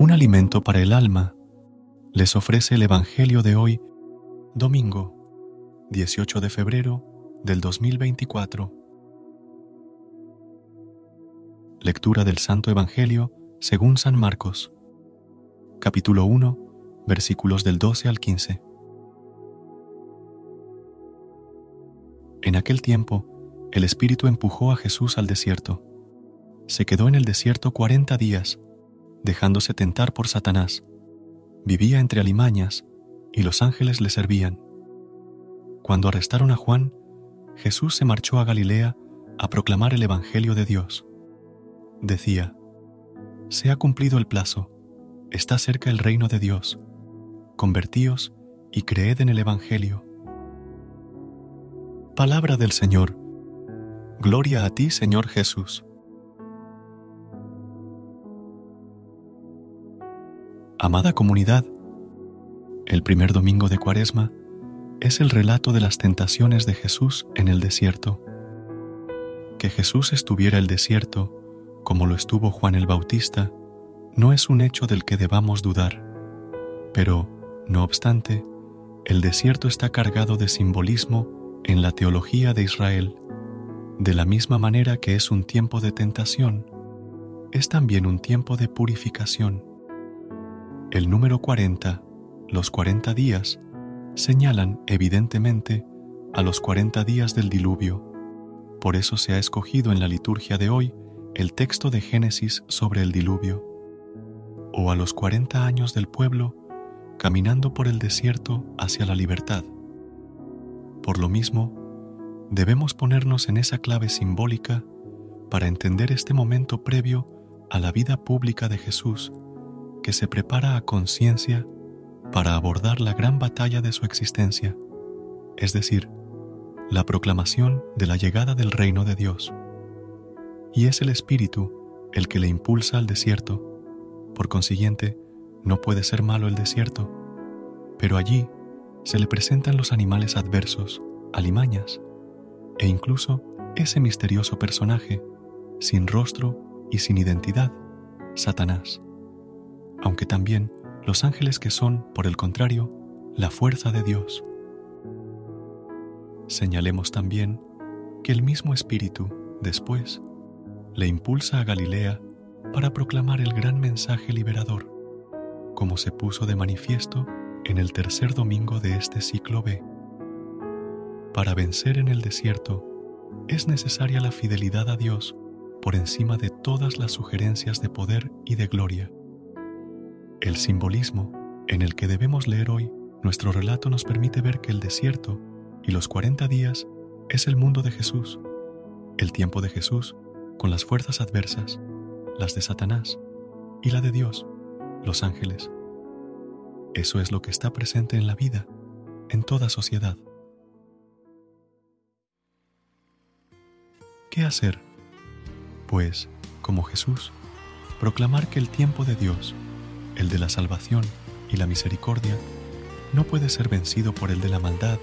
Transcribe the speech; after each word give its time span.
Un 0.00 0.12
alimento 0.12 0.62
para 0.62 0.80
el 0.80 0.92
alma 0.92 1.34
les 2.12 2.36
ofrece 2.36 2.76
el 2.76 2.82
Evangelio 2.82 3.42
de 3.42 3.56
hoy, 3.56 3.80
domingo 4.54 5.88
18 5.90 6.40
de 6.40 6.50
febrero 6.50 7.04
del 7.42 7.60
2024. 7.60 8.72
Lectura 11.80 12.22
del 12.22 12.38
Santo 12.38 12.70
Evangelio 12.70 13.32
según 13.58 13.96
San 13.96 14.14
Marcos, 14.14 14.72
capítulo 15.80 16.26
1, 16.26 17.04
versículos 17.08 17.64
del 17.64 17.78
12 17.78 18.08
al 18.08 18.20
15. 18.20 18.62
En 22.42 22.54
aquel 22.54 22.82
tiempo, 22.82 23.26
el 23.72 23.82
Espíritu 23.82 24.28
empujó 24.28 24.70
a 24.70 24.76
Jesús 24.76 25.18
al 25.18 25.26
desierto. 25.26 25.82
Se 26.68 26.86
quedó 26.86 27.08
en 27.08 27.16
el 27.16 27.24
desierto 27.24 27.72
cuarenta 27.72 28.16
días 28.16 28.60
dejándose 29.22 29.74
tentar 29.74 30.12
por 30.12 30.28
Satanás. 30.28 30.84
Vivía 31.64 32.00
entre 32.00 32.20
alimañas 32.20 32.84
y 33.32 33.42
los 33.42 33.62
ángeles 33.62 34.00
le 34.00 34.10
servían. 34.10 34.60
Cuando 35.82 36.08
arrestaron 36.08 36.50
a 36.50 36.56
Juan, 36.56 36.92
Jesús 37.56 37.94
se 37.94 38.04
marchó 38.04 38.38
a 38.38 38.44
Galilea 38.44 38.96
a 39.38 39.50
proclamar 39.50 39.94
el 39.94 40.02
Evangelio 40.02 40.54
de 40.54 40.64
Dios. 40.64 41.06
Decía, 42.00 42.54
Se 43.48 43.70
ha 43.70 43.76
cumplido 43.76 44.18
el 44.18 44.26
plazo, 44.26 44.70
está 45.30 45.58
cerca 45.58 45.90
el 45.90 45.98
reino 45.98 46.28
de 46.28 46.38
Dios. 46.38 46.78
Convertíos 47.56 48.34
y 48.72 48.82
creed 48.82 49.20
en 49.20 49.28
el 49.28 49.38
Evangelio. 49.38 50.04
Palabra 52.14 52.56
del 52.56 52.72
Señor. 52.72 53.16
Gloria 54.20 54.64
a 54.64 54.70
ti, 54.70 54.90
Señor 54.90 55.28
Jesús. 55.28 55.84
Amada 60.80 61.12
comunidad, 61.12 61.64
el 62.86 63.02
primer 63.02 63.32
domingo 63.32 63.68
de 63.68 63.78
Cuaresma 63.78 64.30
es 65.00 65.18
el 65.18 65.28
relato 65.28 65.72
de 65.72 65.80
las 65.80 65.98
tentaciones 65.98 66.66
de 66.66 66.74
Jesús 66.74 67.26
en 67.34 67.48
el 67.48 67.58
desierto. 67.58 68.22
Que 69.58 69.70
Jesús 69.70 70.12
estuviera 70.12 70.56
el 70.56 70.68
desierto, 70.68 71.34
como 71.82 72.06
lo 72.06 72.14
estuvo 72.14 72.52
Juan 72.52 72.76
el 72.76 72.86
Bautista, 72.86 73.50
no 74.14 74.32
es 74.32 74.48
un 74.48 74.60
hecho 74.60 74.86
del 74.86 75.04
que 75.04 75.16
debamos 75.16 75.62
dudar. 75.62 76.00
Pero, 76.94 77.28
no 77.66 77.82
obstante, 77.82 78.44
el 79.04 79.20
desierto 79.20 79.66
está 79.66 79.90
cargado 79.90 80.36
de 80.36 80.46
simbolismo 80.46 81.60
en 81.64 81.82
la 81.82 81.90
teología 81.90 82.54
de 82.54 82.62
Israel. 82.62 83.16
De 83.98 84.14
la 84.14 84.24
misma 84.24 84.58
manera 84.58 84.98
que 84.98 85.16
es 85.16 85.32
un 85.32 85.42
tiempo 85.42 85.80
de 85.80 85.90
tentación, 85.90 86.70
es 87.50 87.68
también 87.68 88.06
un 88.06 88.20
tiempo 88.20 88.56
de 88.56 88.68
purificación. 88.68 89.67
El 90.90 91.10
número 91.10 91.38
40, 91.40 92.02
los 92.48 92.70
40 92.70 93.12
días, 93.12 93.60
señalan 94.14 94.80
evidentemente 94.86 95.84
a 96.32 96.40
los 96.40 96.62
40 96.62 97.04
días 97.04 97.34
del 97.34 97.50
diluvio. 97.50 98.02
Por 98.80 98.96
eso 98.96 99.18
se 99.18 99.34
ha 99.34 99.38
escogido 99.38 99.92
en 99.92 100.00
la 100.00 100.08
liturgia 100.08 100.56
de 100.56 100.70
hoy 100.70 100.94
el 101.34 101.52
texto 101.52 101.90
de 101.90 102.00
Génesis 102.00 102.64
sobre 102.68 103.02
el 103.02 103.12
diluvio, 103.12 103.62
o 104.72 104.90
a 104.90 104.96
los 104.96 105.12
40 105.12 105.66
años 105.66 105.92
del 105.92 106.08
pueblo 106.08 106.56
caminando 107.18 107.74
por 107.74 107.86
el 107.86 107.98
desierto 107.98 108.64
hacia 108.78 109.04
la 109.04 109.14
libertad. 109.14 109.64
Por 111.02 111.18
lo 111.18 111.28
mismo, 111.28 112.46
debemos 112.50 112.94
ponernos 112.94 113.50
en 113.50 113.58
esa 113.58 113.76
clave 113.76 114.08
simbólica 114.08 114.82
para 115.50 115.66
entender 115.66 116.12
este 116.12 116.32
momento 116.32 116.82
previo 116.82 117.26
a 117.68 117.78
la 117.78 117.92
vida 117.92 118.24
pública 118.24 118.70
de 118.70 118.78
Jesús 118.78 119.30
que 120.08 120.14
se 120.14 120.26
prepara 120.26 120.74
a 120.74 120.80
conciencia 120.80 121.66
para 122.32 122.54
abordar 122.54 122.98
la 122.98 123.12
gran 123.12 123.38
batalla 123.38 123.82
de 123.82 123.92
su 123.92 124.06
existencia, 124.06 124.74
es 125.58 125.74
decir, 125.74 126.08
la 126.90 127.04
proclamación 127.04 127.84
de 127.94 128.06
la 128.06 128.16
llegada 128.16 128.54
del 128.54 128.70
reino 128.70 129.04
de 129.04 129.16
Dios. 129.16 129.52
Y 130.72 130.86
es 130.86 131.02
el 131.02 131.10
Espíritu 131.10 132.10
el 132.14 132.26
que 132.26 132.38
le 132.38 132.48
impulsa 132.48 132.96
al 132.96 133.04
desierto. 133.04 133.62
Por 134.34 134.48
consiguiente, 134.48 135.18
no 135.62 135.82
puede 135.82 136.02
ser 136.02 136.22
malo 136.22 136.48
el 136.48 136.54
desierto, 136.54 137.12
pero 137.98 138.16
allí 138.16 138.48
se 139.04 139.18
le 139.18 139.26
presentan 139.26 139.76
los 139.76 139.92
animales 139.92 140.38
adversos, 140.38 141.02
alimañas, 141.34 142.00
e 142.78 142.88
incluso 142.88 143.42
ese 143.76 144.00
misterioso 144.00 144.58
personaje, 144.58 145.22
sin 145.80 146.06
rostro 146.06 146.88
y 146.90 147.00
sin 147.00 147.18
identidad, 147.18 147.74
Satanás 148.36 149.02
aunque 150.02 150.26
también 150.26 150.72
los 151.06 151.24
ángeles 151.24 151.58
que 151.58 151.70
son, 151.70 152.04
por 152.14 152.26
el 152.26 152.36
contrario, 152.36 152.92
la 153.34 153.50
fuerza 153.50 153.92
de 153.92 154.02
Dios. 154.02 154.44
Señalemos 156.48 157.10
también 157.10 157.60
que 158.22 158.32
el 158.32 158.42
mismo 158.42 158.74
Espíritu, 158.74 159.28
después, 159.60 160.20
le 160.94 161.06
impulsa 161.06 161.60
a 161.60 161.64
Galilea 161.64 162.20
para 162.72 162.92
proclamar 162.92 163.40
el 163.40 163.52
gran 163.52 163.78
mensaje 163.78 164.32
liberador, 164.32 164.90
como 165.74 165.96
se 165.96 166.10
puso 166.10 166.46
de 166.46 166.56
manifiesto 166.56 167.26
en 167.64 167.78
el 167.78 167.92
tercer 167.92 168.34
domingo 168.34 168.80
de 168.80 168.96
este 168.96 169.20
ciclo 169.20 169.62
B. 169.62 169.82
Para 171.32 171.54
vencer 171.54 171.98
en 171.98 172.08
el 172.08 172.20
desierto 172.20 172.84
es 173.46 173.68
necesaria 173.68 174.20
la 174.20 174.32
fidelidad 174.32 174.88
a 174.88 174.96
Dios 174.96 175.36
por 175.80 175.94
encima 175.94 176.36
de 176.36 176.50
todas 176.50 176.98
las 176.98 177.12
sugerencias 177.12 177.80
de 177.80 177.88
poder 177.88 178.32
y 178.44 178.56
de 178.56 178.66
gloria. 178.66 179.10
El 180.40 180.54
simbolismo 180.54 181.64
en 181.66 181.82
el 181.82 181.96
que 181.96 182.06
debemos 182.06 182.46
leer 182.46 182.70
hoy 182.70 182.88
nuestro 183.24 183.50
relato 183.50 183.90
nos 183.90 184.04
permite 184.04 184.40
ver 184.40 184.60
que 184.60 184.70
el 184.70 184.78
desierto 184.78 185.40
y 185.82 185.90
los 185.90 186.06
40 186.06 186.46
días 186.46 186.86
es 187.28 187.48
el 187.48 187.56
mundo 187.56 187.82
de 187.82 187.90
Jesús, 187.90 188.38
el 189.18 189.32
tiempo 189.32 189.60
de 189.60 189.68
Jesús 189.68 190.14
con 190.56 190.70
las 190.70 190.84
fuerzas 190.84 191.20
adversas, 191.20 191.80
las 192.38 192.54
de 192.54 192.62
Satanás 192.62 193.18
y 193.82 193.90
la 193.90 194.00
de 194.00 194.12
Dios, 194.12 194.46
los 195.04 195.24
ángeles. 195.24 195.72
Eso 196.94 197.20
es 197.20 197.32
lo 197.32 197.42
que 197.42 197.50
está 197.50 197.72
presente 197.72 198.16
en 198.16 198.28
la 198.28 198.36
vida, 198.36 198.64
en 199.30 199.42
toda 199.42 199.68
sociedad. 199.68 200.16
¿Qué 204.30 204.44
hacer? 204.44 204.78
Pues, 205.88 206.28
como 206.62 206.84
Jesús, 206.84 207.32
proclamar 207.98 208.48
que 208.48 208.60
el 208.60 208.68
tiempo 208.68 209.04
de 209.04 209.16
Dios 209.16 209.56
el 210.18 210.28
de 210.28 210.38
la 210.38 210.48
salvación 210.48 211.02
y 211.50 211.56
la 211.56 211.66
misericordia, 211.66 212.36
no 213.12 213.24
puede 213.24 213.48
ser 213.48 213.68
vencido 213.68 214.12
por 214.12 214.30
el 214.30 214.40
de 214.40 214.50
la 214.50 214.58
maldad, 214.58 214.98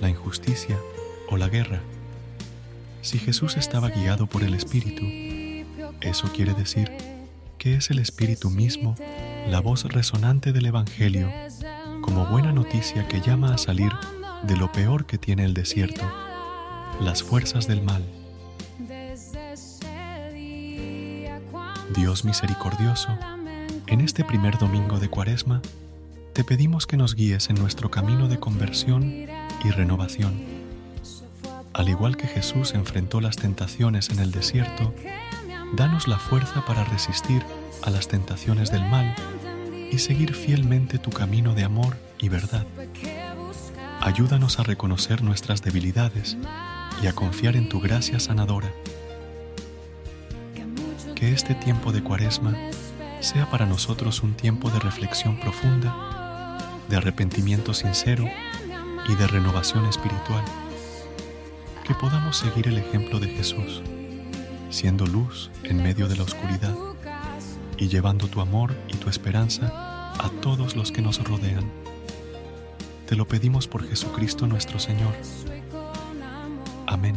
la 0.00 0.08
injusticia 0.08 0.78
o 1.28 1.36
la 1.36 1.48
guerra. 1.48 1.80
Si 3.02 3.18
Jesús 3.18 3.56
estaba 3.56 3.90
guiado 3.90 4.26
por 4.26 4.42
el 4.42 4.54
Espíritu, 4.54 5.04
eso 6.00 6.32
quiere 6.32 6.54
decir 6.54 6.90
que 7.58 7.74
es 7.74 7.90
el 7.90 7.98
Espíritu 7.98 8.48
mismo 8.48 8.94
la 9.48 9.60
voz 9.60 9.84
resonante 9.84 10.52
del 10.52 10.66
Evangelio, 10.66 11.30
como 12.00 12.26
buena 12.26 12.52
noticia 12.52 13.06
que 13.08 13.20
llama 13.20 13.54
a 13.54 13.58
salir 13.58 13.92
de 14.42 14.56
lo 14.56 14.72
peor 14.72 15.04
que 15.06 15.18
tiene 15.18 15.44
el 15.44 15.54
desierto, 15.54 16.02
las 17.00 17.22
fuerzas 17.22 17.66
del 17.66 17.82
mal. 17.82 18.04
Dios 21.94 22.24
misericordioso, 22.24 23.10
en 23.94 24.00
este 24.00 24.24
primer 24.24 24.58
domingo 24.58 24.98
de 24.98 25.08
Cuaresma, 25.08 25.62
te 26.32 26.42
pedimos 26.42 26.84
que 26.84 26.96
nos 26.96 27.14
guíes 27.14 27.48
en 27.48 27.54
nuestro 27.54 27.92
camino 27.92 28.26
de 28.26 28.40
conversión 28.40 29.04
y 29.64 29.70
renovación. 29.70 30.34
Al 31.72 31.88
igual 31.88 32.16
que 32.16 32.26
Jesús 32.26 32.74
enfrentó 32.74 33.20
las 33.20 33.36
tentaciones 33.36 34.10
en 34.10 34.18
el 34.18 34.32
desierto, 34.32 34.92
danos 35.76 36.08
la 36.08 36.18
fuerza 36.18 36.64
para 36.66 36.82
resistir 36.82 37.44
a 37.82 37.90
las 37.90 38.08
tentaciones 38.08 38.72
del 38.72 38.84
mal 38.84 39.14
y 39.92 39.98
seguir 40.00 40.34
fielmente 40.34 40.98
tu 40.98 41.10
camino 41.10 41.54
de 41.54 41.62
amor 41.62 41.96
y 42.18 42.28
verdad. 42.28 42.66
Ayúdanos 44.00 44.58
a 44.58 44.64
reconocer 44.64 45.22
nuestras 45.22 45.62
debilidades 45.62 46.36
y 47.00 47.06
a 47.06 47.12
confiar 47.12 47.54
en 47.54 47.68
tu 47.68 47.80
gracia 47.80 48.18
sanadora. 48.18 48.72
Que 51.14 51.32
este 51.32 51.54
tiempo 51.54 51.92
de 51.92 52.02
cuaresma 52.02 52.56
sea 53.24 53.48
para 53.48 53.64
nosotros 53.64 54.22
un 54.22 54.34
tiempo 54.34 54.68
de 54.68 54.78
reflexión 54.80 55.40
profunda 55.40 56.58
de 56.88 56.96
arrepentimiento 56.96 57.72
sincero 57.72 58.28
y 59.08 59.14
de 59.14 59.26
renovación 59.26 59.86
espiritual. 59.86 60.44
Que 61.86 61.94
podamos 61.94 62.36
seguir 62.36 62.68
el 62.68 62.76
ejemplo 62.76 63.18
de 63.20 63.28
Jesús, 63.28 63.82
siendo 64.68 65.06
luz 65.06 65.50
en 65.62 65.82
medio 65.82 66.06
de 66.06 66.16
la 66.16 66.24
oscuridad 66.24 66.74
y 67.78 67.88
llevando 67.88 68.28
tu 68.28 68.42
amor 68.42 68.74
y 68.88 68.96
tu 68.98 69.08
esperanza 69.08 70.12
a 70.12 70.30
todos 70.42 70.76
los 70.76 70.92
que 70.92 71.00
nos 71.00 71.24
rodean. 71.24 71.64
Te 73.06 73.16
lo 73.16 73.26
pedimos 73.26 73.66
por 73.66 73.88
Jesucristo 73.88 74.46
nuestro 74.46 74.78
Señor. 74.78 75.14
Amén. 76.86 77.16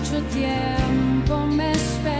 mucho 0.00 0.22
tiempo 0.32 1.46
me 1.46 1.72
espero. 1.72 2.19